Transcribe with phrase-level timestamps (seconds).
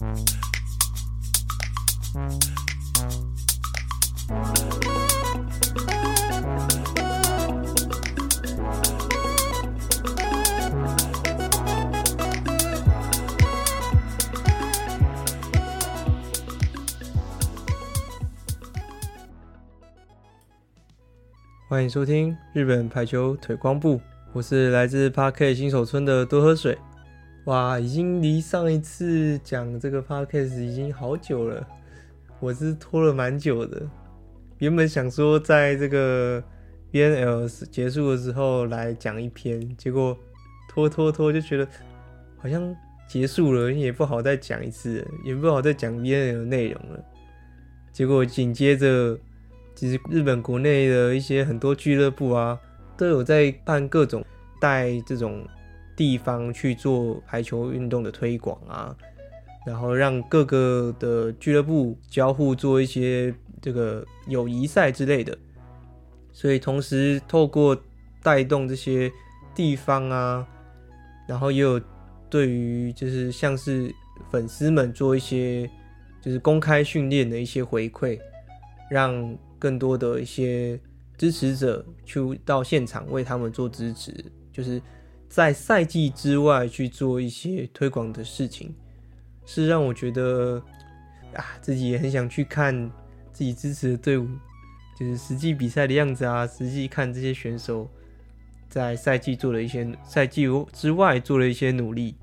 [0.00, 0.08] 欢
[21.82, 24.00] 迎收听日本排球腿光部，
[24.32, 26.78] 我是来自 Park 新手村的多喝水。
[27.44, 31.66] 哇，已经离上一次讲这个 Podcast 已经好久了，
[32.38, 33.82] 我是拖了蛮久的。
[34.58, 36.42] 原本想说在这个
[36.92, 40.16] VNL 结束的时候来讲一篇，结果
[40.68, 41.66] 拖拖拖就觉得
[42.36, 42.76] 好像
[43.08, 47.04] 结束了，也不好再讲一次，也不好再讲 VNL 内容了。
[47.92, 49.18] 结果紧接着。
[49.72, 52.58] 其实日本国内的一些很多俱乐部啊，
[52.98, 54.22] 都有在办各种
[54.60, 55.42] 带这种
[56.00, 58.96] 地方去做排球运动的推广啊，
[59.66, 65.36] 然后让各个的俱乐部交互做一些这个友谊赛之类的，
[66.32, 67.76] 所以同时透过
[68.22, 69.12] 带动这些
[69.54, 70.48] 地方啊，
[71.28, 71.78] 然后也有
[72.30, 73.94] 对于就是像是
[74.30, 75.68] 粉丝们做一些
[76.22, 78.18] 就是公开训练的一些回馈，
[78.90, 79.36] 让。
[79.60, 80.80] 更多的一些
[81.18, 84.10] 支持者去到现场为他们做支持，
[84.50, 84.80] 就是
[85.30, 88.74] 在赛季之外去做一些推广的事情，
[89.46, 90.60] 是让我觉得
[91.34, 92.74] 啊，自己也很想去看
[93.32, 94.26] 自己支持的队伍，
[94.98, 97.88] 就是实际比赛的样子啊，实际看这些选手
[98.68, 102.16] 在赛季做了一些赛季之外做了一些努力，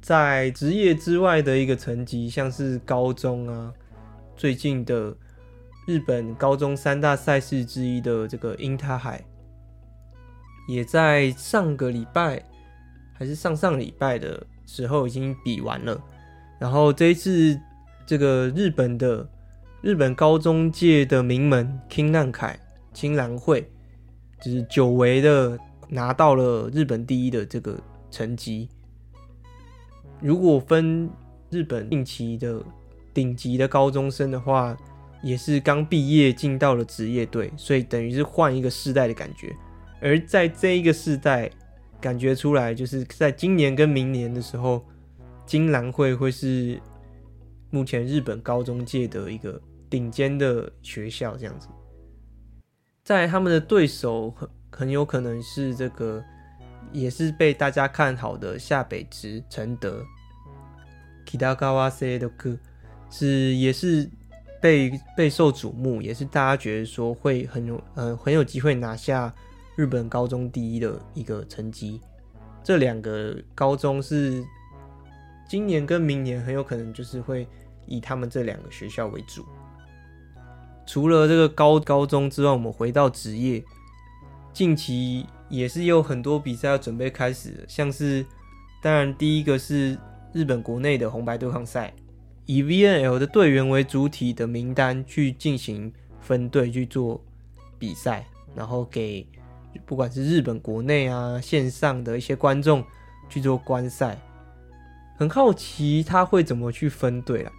[0.00, 3.72] 在职业之外的一个层级，像是高中啊，
[4.34, 5.16] 最近的。
[5.86, 9.22] 日本高中三大赛事之一的这个樱他海，
[10.66, 12.42] 也在上个礼拜
[13.12, 16.00] 还是上上礼拜的时候已经比完了。
[16.58, 17.58] 然后这一次，
[18.06, 19.28] 这个日本的
[19.82, 22.58] 日本高中界的名门青南凯
[22.92, 23.70] 青蓝会，
[24.42, 25.58] 就是久违的
[25.88, 27.78] 拿到了日本第一的这个
[28.10, 28.68] 成绩。
[30.20, 31.10] 如果分
[31.50, 32.64] 日本近期的
[33.12, 34.74] 顶级的高中生的话，
[35.22, 39.54] 也是刚毕业进到了职业队，所以等于是换一个世代的感觉。
[40.00, 41.50] 而在这一个世代，
[42.00, 44.84] 感觉出来就是在今年跟明年的时候，
[45.46, 46.80] 金兰会会是
[47.70, 51.68] 目前日本高中界的一个顶尖的学校，这样子。
[53.02, 56.22] 在他们的对手很很有可能是这个，
[56.92, 60.04] 也是被大家看好的下北直承德。
[61.26, 62.58] Kitagawa Seidoku
[63.10, 64.10] 是也是。
[64.60, 69.30] 备备受瞩目，也是大家觉得说会很有呃很有机会拿下
[69.76, 72.00] 日本高中第一的一个成绩。
[72.62, 74.44] 这两个高中是
[75.48, 77.46] 今年跟明年很有可能就是会
[77.86, 79.44] 以他们这两个学校为主。
[80.86, 83.62] 除了这个高高中之外，我们回到职业，
[84.52, 88.24] 近期也是有很多比赛要准备开始，像是
[88.82, 89.98] 当然第一个是
[90.32, 91.92] 日本国内的红白对抗赛。
[92.46, 97.18] 以 VNL 的队员为主体的名单去进行分队去做
[97.78, 99.26] 比赛，然后给
[99.84, 102.84] 不管是日本国内啊线上的一些观众
[103.28, 104.18] 去做观赛，
[105.16, 107.52] 很好奇他会怎么去分队啊。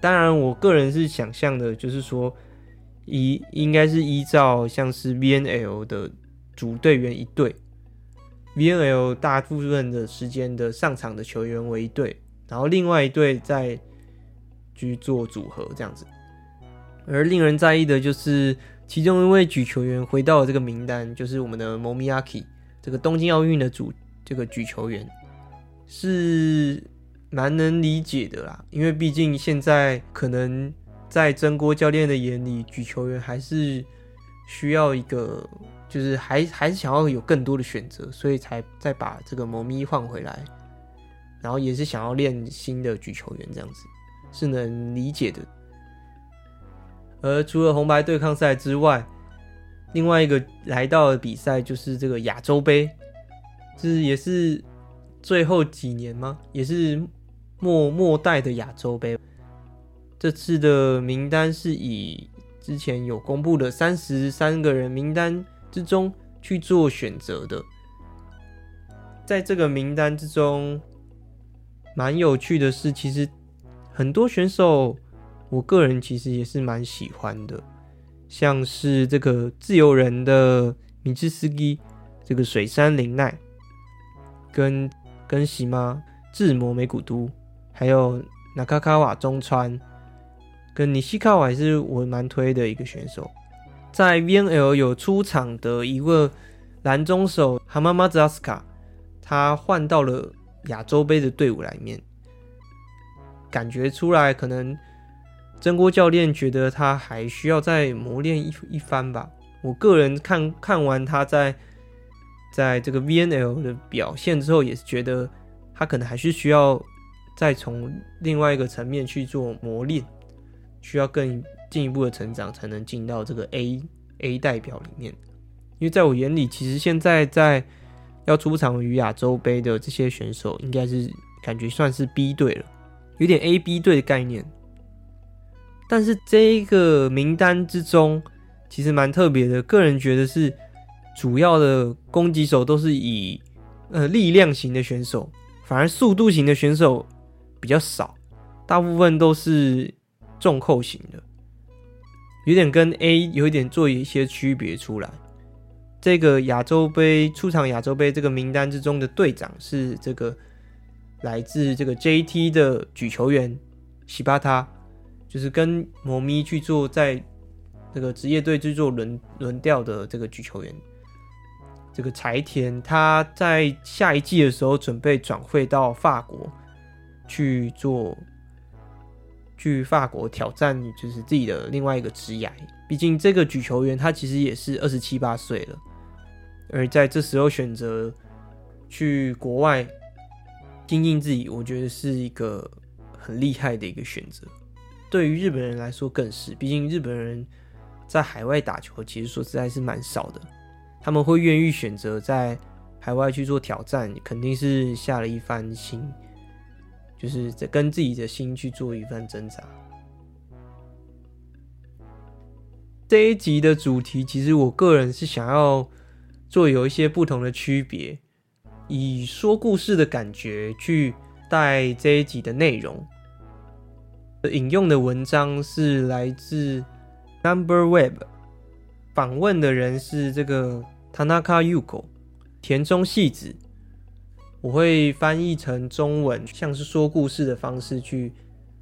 [0.00, 2.34] 当然，我个人是想象的，就是说
[3.06, 6.10] 依应该是依照像是 VNL 的
[6.54, 7.54] 主队员一队
[8.56, 13.78] ，VNL 大部分的时间的上场的球员为一队，然后另外一队在。
[14.74, 16.04] 去做组合这样子，
[17.06, 18.56] 而令人在意的就是
[18.86, 22.44] 其中一位举球员回到了这个名单，就是我们的 Momiaki，
[22.82, 23.92] 这个东京奥运的主
[24.24, 25.08] 这个举球员
[25.86, 26.82] 是
[27.30, 30.72] 蛮能理解的啦，因为毕竟现在可能
[31.08, 33.84] 在曾国教练的眼里，举球员还是
[34.46, 35.48] 需要一个，
[35.88, 40.44] 就是还还是想要有更多的选择，所以才再把这个 Momi 换回来，
[41.40, 43.84] 然后也是想要练新的举球员这样子。
[44.34, 45.46] 是能理解的。
[47.22, 49.02] 而除了红白对抗赛之外，
[49.94, 52.90] 另外一个来到的比赛就是这个亚洲杯，
[53.76, 54.62] 这是也是
[55.22, 56.38] 最后几年吗？
[56.52, 57.00] 也是
[57.60, 59.16] 末末代的亚洲杯。
[60.18, 62.28] 这次的名单是以
[62.60, 67.62] 之前有公布的三十三个人名单之中去做选择的。
[69.24, 70.80] 在这个名单之中，
[71.96, 73.28] 蛮有趣的是，其实。
[73.94, 74.96] 很多选手，
[75.52, 77.62] 我个人其实也是蛮喜欢的，
[78.26, 81.78] 像是这个自由人的米兹斯基，
[82.24, 83.38] 这个水山林奈，
[84.50, 84.90] 跟
[85.28, 86.02] 跟喜妈
[86.32, 87.28] 智摩美古都，
[87.70, 88.24] 还有
[88.56, 89.78] 纳卡卡瓦中川
[90.74, 93.30] 跟尼西卡瓦也是我蛮推的一个选手。
[93.92, 96.30] 在 VNL 有出场的一个
[96.80, 98.64] 蓝中手哈马马兹阿斯卡，
[99.20, 100.32] 他换到了
[100.68, 102.00] 亚洲杯的队伍里面，
[103.50, 104.74] 感觉出来可能
[105.62, 109.30] 真锅教练觉得他还需要再磨练一一番吧。
[109.62, 111.54] 我个人看看完他在
[112.52, 115.26] 在这个 VNL 的表现之后，也是觉得
[115.72, 116.78] 他可能还是需要
[117.38, 120.04] 再从另外一个层面去做磨练，
[120.82, 121.42] 需要更。
[121.72, 123.82] 进一步的成长才能进到这个 A
[124.18, 125.10] A 代表里面，
[125.78, 127.64] 因为在我眼里，其实现在在
[128.26, 131.10] 要出场于亚洲杯的这些选手，应该是
[131.42, 132.66] 感觉算是 B 队了，
[133.16, 134.44] 有点 A B 队的概念。
[135.92, 138.22] 但是这一个名单之中，
[138.70, 140.50] 其实蛮特别的，个人觉得是
[141.14, 143.38] 主要的攻击手都是以
[143.90, 145.30] 呃力量型的选手，
[145.66, 147.06] 反而速度型的选手
[147.60, 148.14] 比较少，
[148.66, 149.92] 大部分都是
[150.40, 151.22] 重扣型的。
[152.46, 155.10] 有点跟 A 有一点做一些区别出来。
[156.00, 160.34] 这个亚洲杯出场亚洲杯这个名单之中的队长是这个
[161.20, 163.54] 来自这个 JT 的举球员
[164.06, 164.66] 西巴塔，
[165.32, 167.22] 就是跟摩咪去做在
[167.94, 170.74] 这个职业队去做轮轮调的这个举球员。
[171.92, 176.50] 这个柴田他在下一季的时候准备转会到法国
[177.26, 178.16] 去做。
[179.58, 182.52] 去法国挑战，就是自己的另外一个职业。
[182.88, 185.78] 毕竟这个举球员他其实也是二十七八岁了，
[186.70, 188.12] 而在这时候选择
[188.88, 189.86] 去国外
[190.84, 192.68] 精进自己，我觉得是一个
[193.16, 194.48] 很厉害的一个选择。
[195.12, 197.46] 对于日本人来说更是，毕竟日本人
[198.06, 200.40] 在海外打球，其实说实在是蛮少的。
[201.02, 202.58] 他们会愿意选择在
[202.98, 206.02] 海外去做挑战，肯定是下了一番心。
[207.18, 209.62] 就是在跟自己的心去做一番挣扎。
[213.06, 215.86] 这一集的主题，其实我个人是想要
[216.48, 218.18] 做有一些不同的区别，
[218.88, 221.12] 以说故事的感觉去
[221.50, 223.06] 带这一集的内容。
[224.50, 226.84] 引用的文章是来自
[227.42, 228.22] Number Web，
[229.14, 230.82] 访问的人是这个
[231.14, 232.04] Tanaka Yuko
[232.60, 233.54] 田中细子。
[234.60, 238.32] 我会翻译成中文，像是说故事的方式去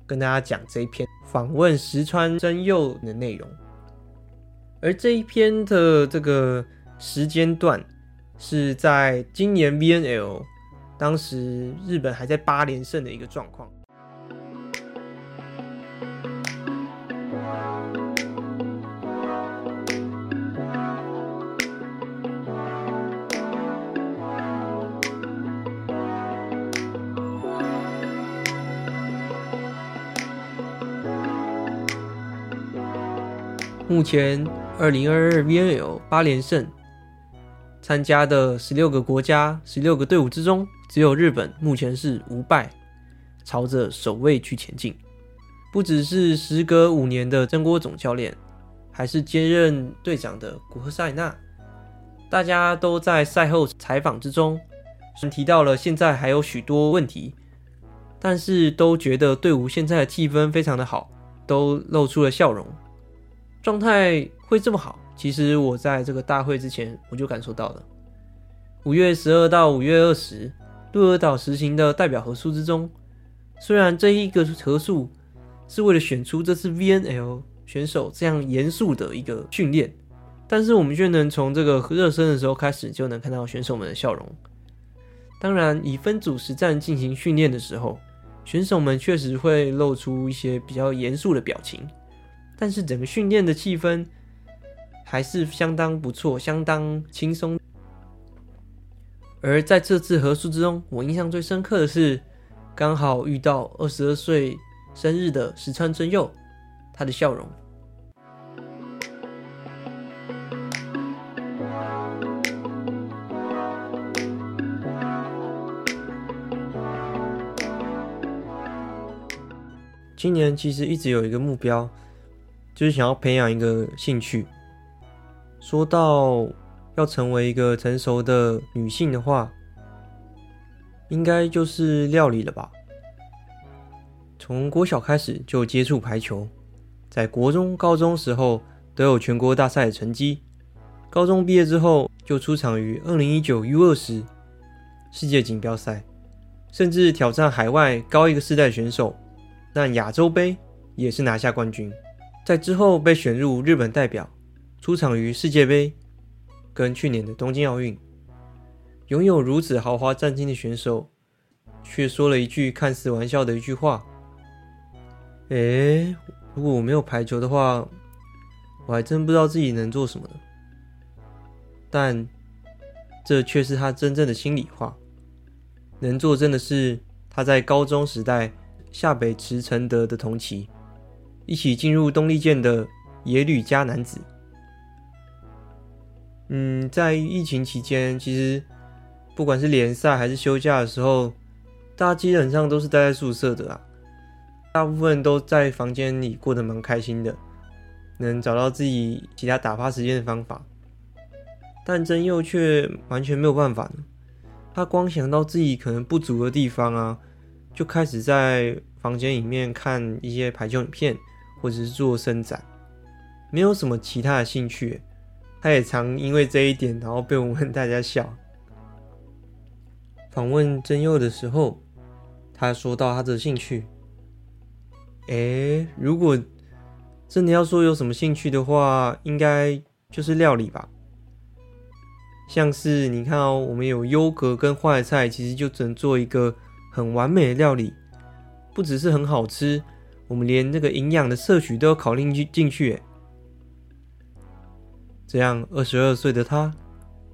[0.07, 3.49] 跟大家讲这一篇访问石川真佑的内容。
[4.81, 6.65] 而这一篇的这个
[6.99, 7.83] 时间段
[8.39, 10.43] 是在今年 VNL，
[10.99, 13.71] 当时日本还在八连胜的一个状况。
[33.91, 34.47] 目前
[34.79, 36.65] 二零二二 VNL 八连胜，
[37.83, 42.71] 参加的十六个国家、十六个队伍之中，只有日本目前是无败，
[43.43, 44.97] 朝着首位去前进。
[45.73, 48.33] 不只是时隔五年的真锅总教练，
[48.93, 51.35] 还是兼任队长的古贺塞纳，
[52.31, 54.57] 大家都在赛后采访之中，
[55.29, 57.35] 提到了现在还有许多问题，
[58.21, 61.11] 但是都觉得队伍现在的气氛非常的好，
[61.45, 62.65] 都露出了笑容。
[63.63, 67.83] 状态会这么好，其实我在这个大会之前我就感受到了。
[68.85, 70.51] 五月十二到五月二十，
[70.93, 72.89] 鹿儿岛实行的代表和数之中，
[73.61, 75.11] 虽然这一个和数
[75.69, 79.93] 是为了选出这次 VNL 选手这样严肃的一个训练，
[80.49, 84.27] 但是我们却能从这个热身的时候开始就能看到选手们的笑容。
[85.39, 87.99] 当然，以分组实战进行训练的时候，
[88.45, 91.87] 选手们确实会露出一些比较严肃的表情。
[92.61, 94.05] 但是整个训练的气氛
[95.07, 97.59] 还是相当不错，相当轻松。
[99.41, 102.21] 而在这次合宿之中，我印象最深刻的是，
[102.77, 104.59] 刚好遇到二十二岁
[104.95, 106.31] 生日的石川真佑，
[106.93, 107.49] 他的笑容。
[120.15, 121.89] 今年其实一直有一个目标。
[122.81, 124.47] 就是想要培养一个兴趣。
[125.61, 126.49] 说到
[126.97, 129.53] 要成为一个成熟的女性的话，
[131.11, 132.71] 应该就是料理了吧。
[134.39, 136.49] 从国小开始就接触排球，
[137.11, 138.63] 在国中、高中时候
[138.95, 140.41] 都有全国大赛的成绩。
[141.11, 144.23] 高中毕业之后就出场于二零一九 U 二十
[145.13, 146.03] 世界锦标赛，
[146.73, 149.15] 甚至挑战海外高一个世代选手，
[149.75, 150.57] 但亚洲杯
[150.97, 151.93] 也是拿下冠军，
[152.51, 154.29] 在之后被选入日本代表，
[154.81, 155.95] 出场于世界杯
[156.75, 157.97] 跟去年的东京奥运。
[159.07, 161.09] 拥有如此豪华战绩的选手，
[161.85, 164.05] 却说了一句看似玩笑的一句话
[165.51, 166.13] ：“诶，
[166.57, 167.87] 如果我没有排球的话，
[168.89, 170.35] 我还真不知道自己能做什么呢。”
[171.89, 172.29] 但
[173.25, 174.97] 这却是他真正的心里话。
[176.01, 178.53] 能作证的是，他在高中时代
[178.91, 180.69] 下北池承德的同期，
[181.51, 182.87] 一起进入东丽箭的
[183.25, 184.21] 野吕佳男子。
[186.49, 188.63] 嗯，在疫情期间，其实
[189.35, 191.33] 不管是联赛还是休假的时候，
[191.97, 193.81] 大家基本上都是待在宿舍的啊。
[194.73, 197.37] 大部分都在房间里过得蛮开心的，
[198.19, 200.65] 能找到自己其他打发时间的方法。
[201.85, 203.91] 但真佑却完全没有办法。
[204.73, 207.19] 他光想到自己可能不足的地方啊，
[207.75, 211.17] 就开始在房间里面看一些排球影片，
[211.61, 212.63] 或者是做伸展，
[213.51, 215.01] 没有什么其他的兴趣。
[215.63, 218.33] 他也常因为这一点，然后被我们 大家笑。
[220.31, 221.83] 访问真佑的时候，
[222.55, 223.87] 他说到他的兴趣，
[225.29, 226.39] 诶，如果
[227.29, 230.89] 真的要说有什么兴趣的话，应该就是料理吧。
[232.49, 236.55] 像是你看哦，我们有优格跟坏菜，其实就只能做一个
[236.91, 237.93] 很完美的料理，
[238.75, 239.83] 不只是很好吃，
[240.31, 243.03] 我们连这个营养的摄取都要考虑进进去。
[245.27, 246.73] 这样二十二岁的他，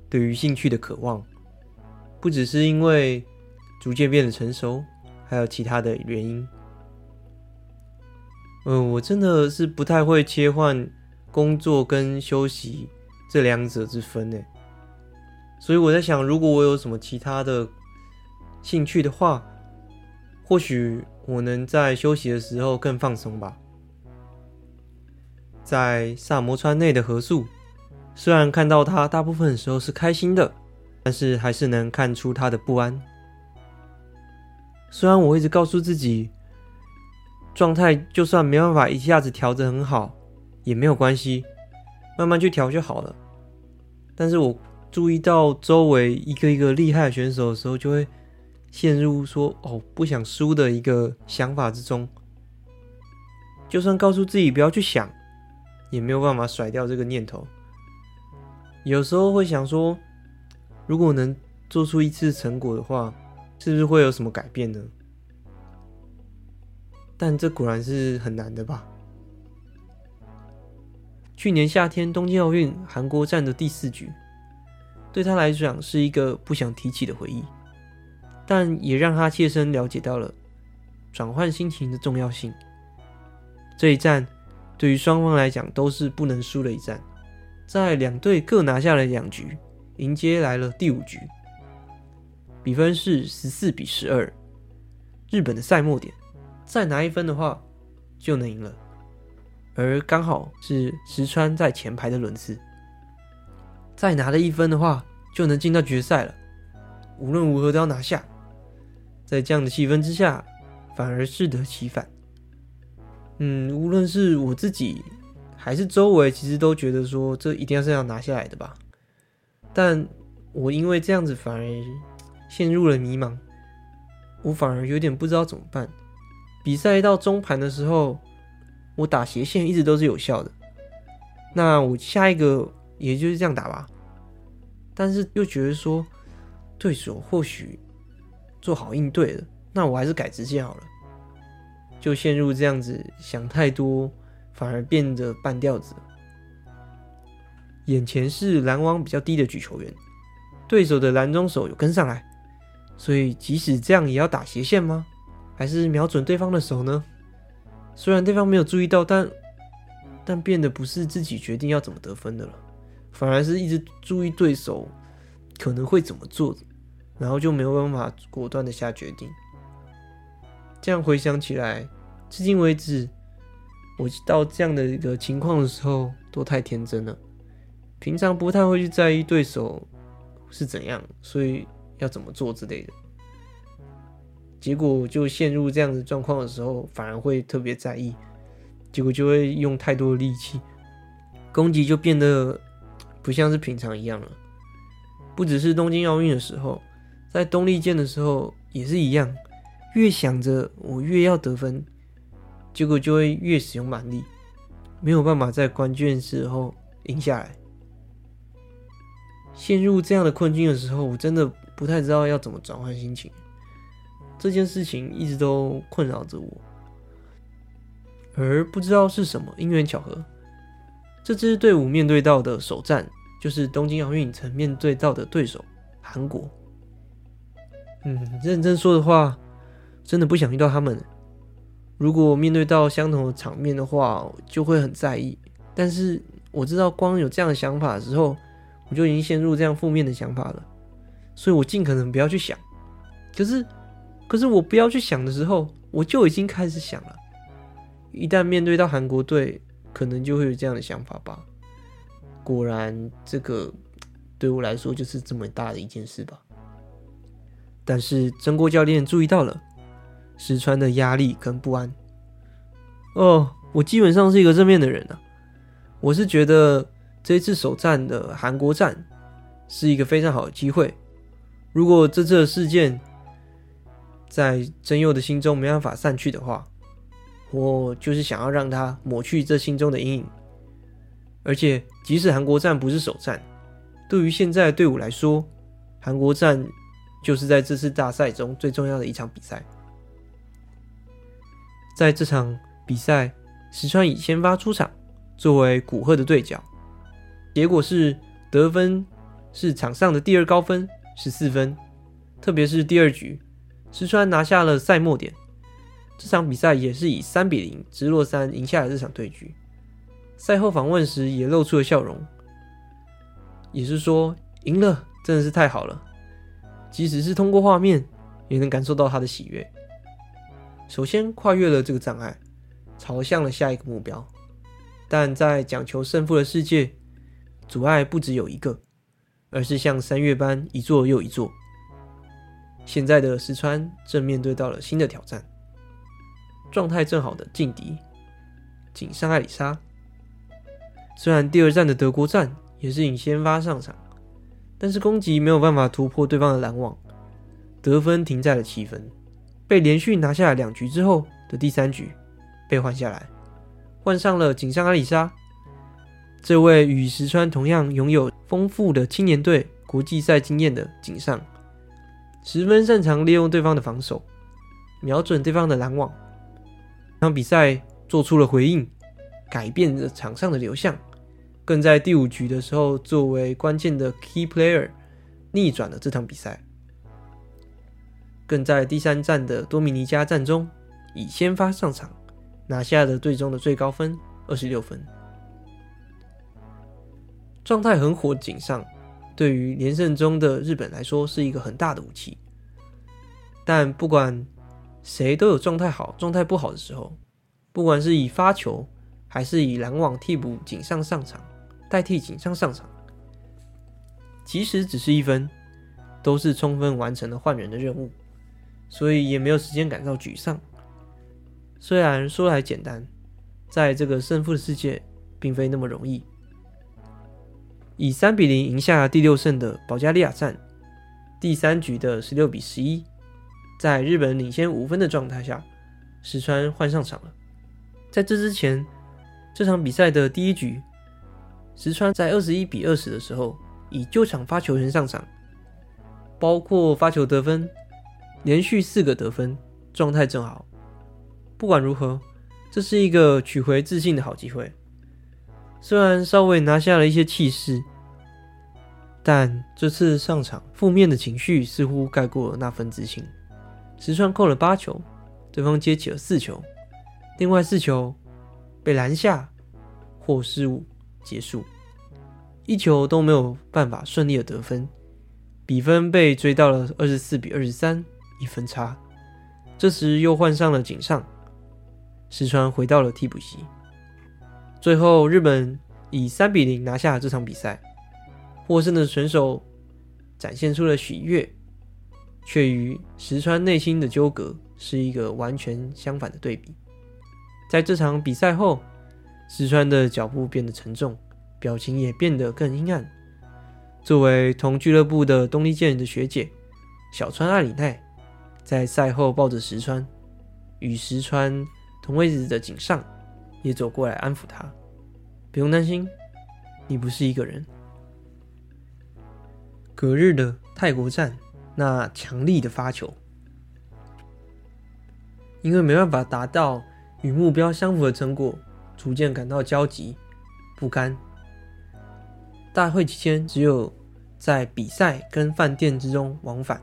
[0.09, 1.23] 对于兴趣的渴望，
[2.23, 3.23] 不只是因为
[3.83, 4.83] 逐渐变得成熟，
[5.27, 6.49] 还有其他的原因。
[8.65, 10.91] 嗯，我真的是不太会切换
[11.31, 12.89] 工作跟休息
[13.31, 14.43] 这两者之分诶。
[15.61, 17.69] 所以我在想，如果我有什么其他的
[18.63, 19.47] 兴趣的话，
[20.43, 23.57] 或许我能在休息的时候更放松吧。
[25.63, 27.45] 在萨摩川内的合宿，
[28.15, 30.51] 虽然看到他大部分时候是开心的，
[31.03, 32.99] 但是还是能看出他的不安。
[34.91, 36.31] 虽然我一直告诉自己，
[37.55, 40.15] 状态就算没办法一下子调得很好，
[40.63, 41.45] 也没有关系，
[42.17, 43.15] 慢慢去调就好了。
[44.15, 44.57] 但是我。
[44.89, 48.07] 注意到周围一个一个厉害选手的时候，就会
[48.71, 52.09] 陷入说“哦，不想输”的一个想法之中。
[53.69, 55.11] 就算告诉自己不要去想，
[55.91, 57.47] 也没有办法甩掉这个念头。
[58.85, 59.99] 有时候会想说，
[60.87, 61.35] 如果能
[61.69, 63.13] 做出一次成果的话，
[63.59, 64.81] 是不是会有什么改变呢？
[67.17, 68.87] 但这果然是很难的吧？
[71.37, 74.13] 去年夏天东京奥运韩国站的第四局。
[75.13, 77.43] 对他来讲是一个不想提起的回忆，
[78.47, 80.33] 但也让他切身了解到了
[81.13, 82.55] 转换心情的重要性。
[83.77, 84.27] 这一战
[84.79, 87.01] 对于双方来讲都是不能输的一战，
[87.67, 89.59] 在两队各拿下了两局，
[89.97, 91.19] 迎接来了第五局，
[92.63, 94.33] 比分是十四比十二。
[95.31, 96.15] 日本的赛末点，
[96.65, 97.61] 再拿一分的话
[98.19, 98.73] 就能赢了，
[99.75, 102.59] 而刚好是石川在前排的轮次。
[103.97, 106.35] 再拿了一分的话，就能进到决赛了。
[107.19, 108.23] 无论如何都要拿下。
[109.27, 110.43] 在这样的气氛之下，
[110.97, 112.09] 反而适得其反。
[113.39, 115.03] 嗯，无论是我自己
[115.57, 118.75] 还是周围，其实都觉得说这一定要是要拿下来的吧。
[119.75, 120.09] 但
[120.53, 121.63] 我因为这样子，反而
[122.49, 123.37] 陷入了迷茫。
[124.43, 125.87] 我反而有点不知道怎么办。
[126.65, 128.19] 比赛到中盘的时候，
[128.95, 130.51] 我打斜线一直都是有效的。
[131.53, 132.73] 那我下一个。
[132.99, 133.87] 也就是这样打吧，
[134.95, 136.03] 但是又觉得说
[136.79, 137.79] 对手或许
[138.67, 140.81] 做好应对了，那我还是改直线好了，
[142.01, 144.11] 就陷入这样子想太多，
[144.55, 145.95] 反而变得半吊子。
[147.85, 149.95] 眼前是篮网比较低的举球员，
[150.67, 152.27] 对手的篮中手有跟上来，
[152.97, 155.07] 所以即使这样也要打斜线吗？
[155.55, 157.05] 还是瞄准对方的手呢？
[157.95, 159.31] 虽然对方没有注意到，但
[160.25, 162.53] 但变得不是自己决定要怎么得分的了。
[163.13, 164.89] 反而是一直注意对手
[165.57, 166.53] 可能会怎么做，
[167.19, 169.29] 然后就没有办法果断的下决定。
[170.81, 171.87] 这样回想起来，
[172.29, 173.09] 至今为止，
[173.99, 177.17] 我到这样的一个情况的时候，都太天真了。
[177.99, 179.87] 平常不太会去在意对手
[180.51, 181.67] 是怎样，所以
[181.99, 182.93] 要怎么做之类的。
[184.61, 188.15] 结果就陷入这样的状况的时候，反而会特别在意，
[188.93, 190.61] 结果就会用太多的力气，
[191.53, 192.61] 攻击就变得。
[193.23, 194.29] 不像是平常一样了，
[195.35, 196.81] 不只是东京奥运的时候，
[197.37, 199.31] 在东丽箭的时候也是一样。
[199.95, 201.85] 越想着我越要得分，
[202.73, 204.25] 结果就会越使用蛮力，
[205.03, 207.55] 没有办法在关键时候赢下来。
[209.53, 213.31] 陷入这样的困境的时候，我真的不太知道要怎么转换心情。
[214.39, 216.51] 这件事情一直都困扰着我，
[218.35, 220.25] 而不知道是什么因缘巧合，
[221.23, 223.07] 这支队伍面对到的首战
[223.43, 225.63] 就是东京奥运曾面对到的对手
[226.01, 226.51] 韩国。
[228.07, 229.37] 嗯，认真说的话，
[230.05, 230.97] 真的不想遇到他们。
[231.99, 235.37] 如果面对到相同的场面的话，就会很在意。
[235.75, 236.23] 但是
[236.53, 238.37] 我知道，光有这样的想法的时候，
[238.89, 240.65] 我就已经陷入这样负面的想法了。
[241.35, 242.57] 所以我尽可能不要去想。
[243.37, 243.67] 可是，
[244.29, 247.17] 可是我不要去想的时候，我就已经开始想了。
[248.13, 249.61] 一旦面对到韩国队，
[249.93, 251.45] 可能就会有这样的想法吧。
[252.45, 253.69] 果然，这个
[254.39, 256.41] 对我来说就是这么大的一件事吧。
[257.87, 259.63] 但是真锅教练注意到了。
[260.37, 261.91] 石川的压力跟不安。
[263.15, 265.19] 哦，我基本上是一个正面的人啊。
[265.99, 266.87] 我是觉得
[267.23, 268.95] 这一次首战的韩国战
[269.67, 270.93] 是一个非常好的机会。
[271.73, 273.01] 如果这次的事件
[274.29, 276.67] 在真佑的心中没办法散去的话，
[277.51, 280.27] 我就是想要让他抹去这心中的阴影。
[281.45, 283.41] 而且，即使韩国战不是首战，
[284.11, 285.43] 对于现在的队伍来说，
[285.99, 286.63] 韩国战
[287.27, 289.61] 就是在这次大赛中最重要的一场比赛。
[291.99, 292.57] 在这场
[292.87, 293.33] 比赛，
[293.73, 294.89] 石川以先发出场，
[295.37, 296.63] 作为古贺的对角，
[297.53, 298.17] 结果是
[298.49, 299.05] 得分
[299.53, 301.77] 是场上的第二高分，十四分。
[302.41, 303.41] 特别是第二局，
[303.91, 305.35] 石川拿下了赛末点，
[306.17, 309.53] 这场比赛也是以三比零直落三赢下了这场对局。
[310.37, 312.25] 赛后访问时也露出了笑容，
[313.73, 316.01] 也是说赢了真的是太好了，
[316.97, 318.03] 即使是通过画面，
[318.49, 319.71] 也能感受到他的喜悦。
[320.89, 322.35] 首先跨越了这个障碍，
[322.97, 324.27] 朝向了下一个目标。
[325.07, 326.91] 但在讲求胜负的世界，
[327.69, 328.81] 阻碍不只有一个，
[329.51, 331.53] 而是像山岳般一座又一座。
[332.87, 335.47] 现在的石川正面对到了新的挑战，
[336.73, 337.95] 状态正好的劲敌
[338.95, 339.79] 井上爱里沙。
[341.19, 343.95] 虽然第二战的德国战也是以先发上场，
[344.79, 346.97] 但是攻击没有办法突破对方的拦网，
[347.81, 349.11] 得分停在了七分。
[349.69, 352.13] 被连续拿下来两局之后的第三局，
[352.69, 353.27] 被换下来，
[354.03, 355.31] 换上了井上阿里沙。
[356.41, 361.41] 这位与石川同样拥有丰富的青年队国际赛经验的井上，
[362.45, 364.23] 十分擅长利用对方的防守，
[365.01, 366.09] 瞄准对方的拦网。
[367.19, 368.89] 这场比赛做出了回应，
[369.51, 370.97] 改变了场上的流向，
[371.67, 374.89] 更在第五局的时候作为关键的 key player，
[375.51, 376.63] 逆转了这场比赛。
[378.47, 380.69] 更在第三战的多米尼加战中，
[381.13, 382.09] 以先发上场，
[382.69, 385.05] 拿下了队中的最高分二十六分。
[387.65, 388.87] 状态很火的井上，
[389.35, 392.39] 对于连胜中的日本来说是一个很大的武器。
[393.65, 394.47] 但不管
[395.03, 397.13] 谁都有状态好、状态不好的时候，
[397.73, 398.89] 不管是以发球
[399.27, 401.41] 还是以拦网替补井上上场，
[401.89, 402.89] 代替井上上场，
[404.45, 405.49] 其实只是一分，
[406.23, 408.11] 都是充分完成了换人的任务。
[408.89, 410.61] 所以也没有时间感到沮丧。
[411.81, 413.05] 虽然说来简单，
[413.69, 415.03] 在这个胜负的世界，
[415.41, 416.23] 并非那么容易。
[417.97, 420.57] 以三比零赢下第六胜的保加利亚战，
[421.41, 423.03] 第三局的十六比十一，
[423.81, 425.65] 在日本领先五分的状态下，
[426.23, 427.33] 石川换上场了。
[428.13, 428.87] 在这之前，
[429.53, 430.81] 这场比赛的第一局，
[431.77, 433.57] 石川在二十一比二十的时候，
[433.91, 435.23] 以救场发球员上场，
[436.41, 437.69] 包括发球得分。
[438.43, 439.59] 连续四个得分，
[439.93, 440.65] 状态正好。
[441.59, 442.21] 不管如何，
[442.71, 444.73] 这是一个取回自信的好机会。
[445.81, 447.83] 虽然稍微拿下了一些气势，
[449.23, 453.25] 但这次上场负面的情绪似乎盖过了那份自信。
[453.99, 455.01] 石川扣了八球，
[455.51, 456.63] 对方接起了四球，
[457.39, 458.15] 另外四球
[458.85, 459.49] 被拦下
[460.21, 460.85] 或失误
[461.27, 461.65] 结束，
[462.65, 464.89] 一球都没有办法顺利的得分，
[465.67, 468.03] 比分被追到了二十四比二十三。
[468.39, 468.95] 一分差，
[469.79, 471.27] 这时又换上了井上，
[472.29, 473.57] 石川回到了替补席。
[474.79, 475.79] 最后，日本
[476.11, 477.81] 以三比零拿下这场比赛。
[478.67, 479.65] 获胜的选手
[480.39, 481.49] 展现出了喜悦，
[482.45, 486.75] 却与石川内心的纠葛是一个完全相反的对比。
[487.71, 488.83] 在这场比赛后，
[489.49, 491.17] 石川的脚步变得沉重，
[491.59, 493.09] 表情也变得更阴暗。
[494.03, 496.49] 作为同俱乐部的东丽健人的学姐
[497.13, 498.03] 小川爱里奈。
[498.65, 500.05] 在赛后抱着石川，
[500.81, 501.65] 与石川
[502.03, 503.01] 同位置的井上
[503.63, 504.69] 也走过来安抚他
[505.53, 506.05] ：“不用担心，
[506.89, 507.65] 你不是一个人。”
[509.95, 511.39] 隔日的泰国站，
[511.77, 513.15] 那强力的发球，
[515.63, 516.83] 因为没办法达到
[517.23, 518.59] 与目标相符的成果，
[518.97, 520.17] 逐渐感到焦急
[520.77, 521.17] 不甘。
[522.73, 523.93] 大会期间，只有
[524.39, 526.81] 在比赛跟饭店之中往返。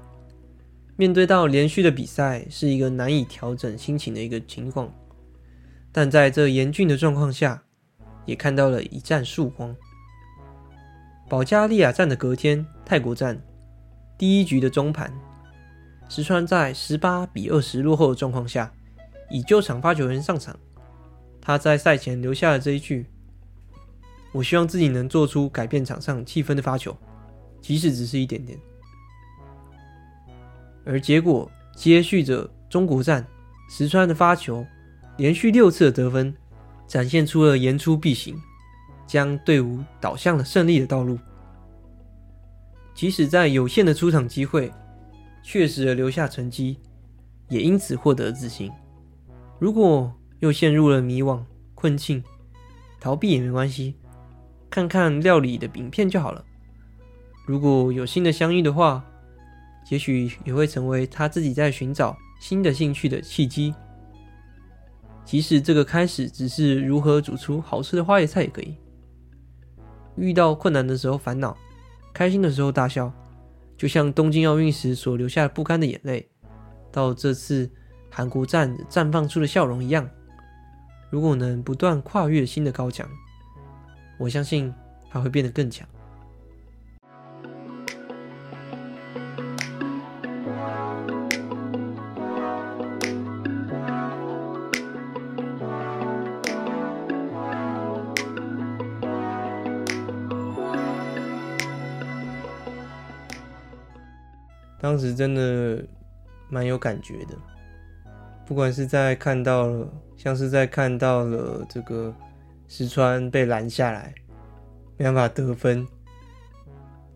[0.96, 4.92] 面对到连续的比赛，是一个难以调整心情的一个情况。
[5.92, 7.62] 但在这严峻的状况下，
[8.26, 9.76] 也看到了一战曙光。
[11.30, 13.40] 保加利亚站的隔天，泰国站
[14.18, 15.12] 第一局的中盘，
[16.10, 18.72] 石川在十八比二十落后的状况下，
[19.30, 20.58] 以救场发球员上场。
[21.46, 23.06] 他在赛前留下了这一句。
[24.32, 26.96] 我希望自己能做出改变场上气氛的发球，
[27.62, 28.58] 即使只是一点点。
[30.86, 33.28] 而结果接续着中国站
[33.70, 34.66] 石川的发球，
[35.18, 36.34] 连续六次的得分，
[36.88, 38.36] 展现出了言出必行，
[39.06, 41.20] 将队伍导向了胜利的道路。
[42.96, 44.72] 即使在有限的出场机会，
[45.44, 46.80] 确实的留下成绩，
[47.50, 48.72] 也因此获得自信。
[49.60, 51.42] 如果又陷入了迷惘
[51.74, 52.22] 困境，
[53.00, 53.96] 逃避也没关系。
[54.70, 56.44] 看看料理的影片就好了。
[57.46, 59.02] 如果有新的相遇的话，
[59.88, 63.74] 也许也会成为他自己在寻找新的兴趣的契机。
[65.24, 68.76] 即使这个开始只是如何煮出好吃的花椰菜也可以。
[70.18, 71.56] 遇到困难的时候烦恼，
[72.14, 73.10] 开心的时候大笑，
[73.78, 76.30] 就像东京奥运时所留下不甘的眼泪，
[76.92, 77.72] 到这次
[78.10, 80.06] 韩国站绽放出的笑容一样。
[81.14, 83.08] 如果能不断跨越新的高墙。
[84.18, 84.74] 我相信
[85.12, 85.88] 他会变得更强。
[104.80, 105.86] 当时真的
[106.50, 107.38] 蛮有感觉的，
[108.46, 112.14] 不管是在看到了，像是在看到了这个。
[112.66, 114.16] 石川被拦下来，
[114.98, 115.86] 没办法得分，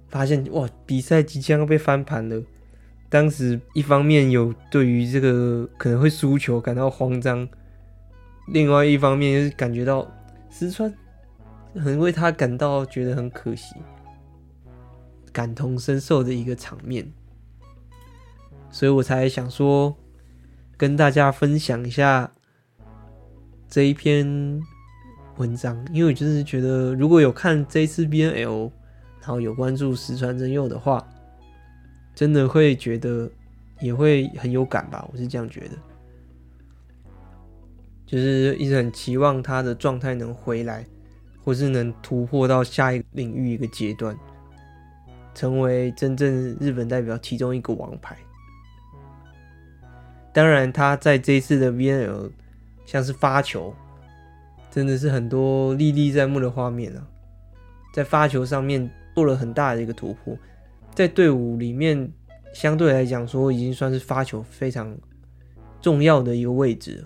[0.08, 2.40] 发现哇，比赛即将要被翻盘了。
[3.10, 7.48] 当时一方面有对于这个可能会输球感到慌张，
[8.50, 10.08] 另外一方面就是感觉到
[10.52, 10.94] 石川
[11.74, 13.74] 很为他感到觉得很可惜，
[15.32, 17.12] 感同身受的一个场面，
[18.70, 19.98] 所以我才想说
[20.78, 22.32] 跟大家分享一下
[23.68, 24.62] 这一篇。
[25.38, 28.72] 文章，因为我就是觉得，如果有看这一次 BNL，
[29.22, 31.08] 然后有关注石川真佑的话，
[32.16, 33.30] 真的会觉得
[33.80, 35.08] 也会很有感吧。
[35.14, 35.78] 我是这样觉得，
[38.04, 40.84] 就是一直很期望他的状态能回来，
[41.44, 44.18] 或是能突破到下一个领域一个阶段，
[45.36, 48.18] 成为真正日本代表其中一个王牌。
[50.38, 52.30] 当然，他在这一次的 VNL
[52.86, 53.74] 像是发球。
[54.70, 57.02] 真的是很多历历在目的画面啊，
[57.92, 60.38] 在发球上面做了很大的一个突破，
[60.94, 62.08] 在队伍里面
[62.54, 64.96] 相对来讲说已经算是发球非常
[65.82, 67.04] 重要的一个位置，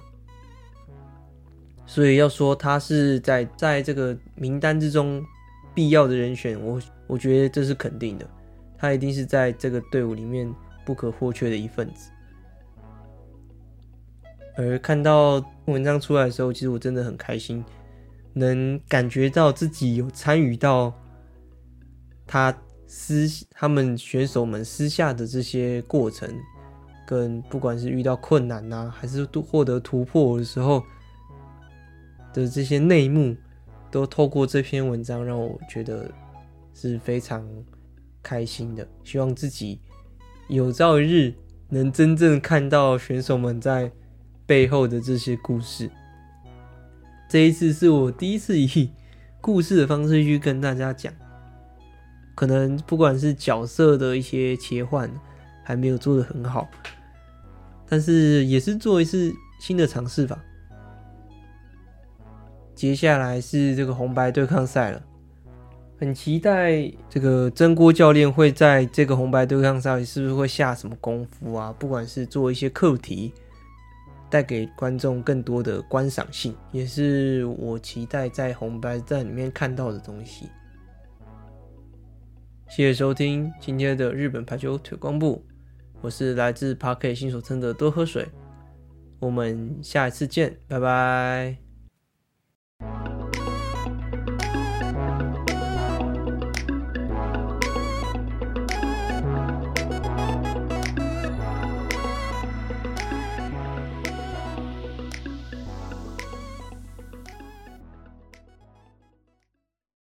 [1.85, 5.25] 所以要说他是在在这个名单之中
[5.73, 8.29] 必要的人选，我我觉得这是肯定的，
[8.77, 12.11] 他一定是在这个队伍里面不可或缺的一份子。
[14.57, 17.63] 而看到文章出来的时候，其实我真的很开心，
[18.33, 20.93] 能感觉到自己有参与到
[22.27, 22.53] 他
[22.85, 26.29] 私他们选手们私下的这些过程，
[27.07, 30.83] 跟不管是遇到困难呐、啊，还是获得突破的时候
[32.33, 33.33] 的这些内幕，
[33.89, 36.11] 都透过这篇文章让我觉得
[36.73, 37.47] 是非常
[38.21, 38.85] 开心的。
[39.05, 39.79] 希望自己
[40.49, 41.33] 有朝一日
[41.69, 43.89] 能真正看到选手们在。
[44.51, 45.89] 背后的这些故事，
[47.29, 48.91] 这一次是我第一次以
[49.39, 51.13] 故事的方式去跟大家讲。
[52.35, 55.09] 可能不管是角色的一些切换
[55.63, 56.67] 还没有做得很好，
[57.87, 60.37] 但是也是做一次新的尝试吧。
[62.75, 65.01] 接下来是这个红白对抗赛了，
[65.97, 71.73] 很期待这个真锅教练会在这个红白对抗赛是不是会下什么功夫啊？
[71.79, 73.31] 不管是做一些课题。
[74.31, 80.47] 带给观众更多的观赏性，也是我期待在红白战里面看到的东西。
[82.69, 85.43] 谢谢收听今天的日本排球腿光部，
[85.99, 88.25] 我是来自 Parky 新手村的多喝水，
[89.19, 91.70] 我们下一次见，拜拜。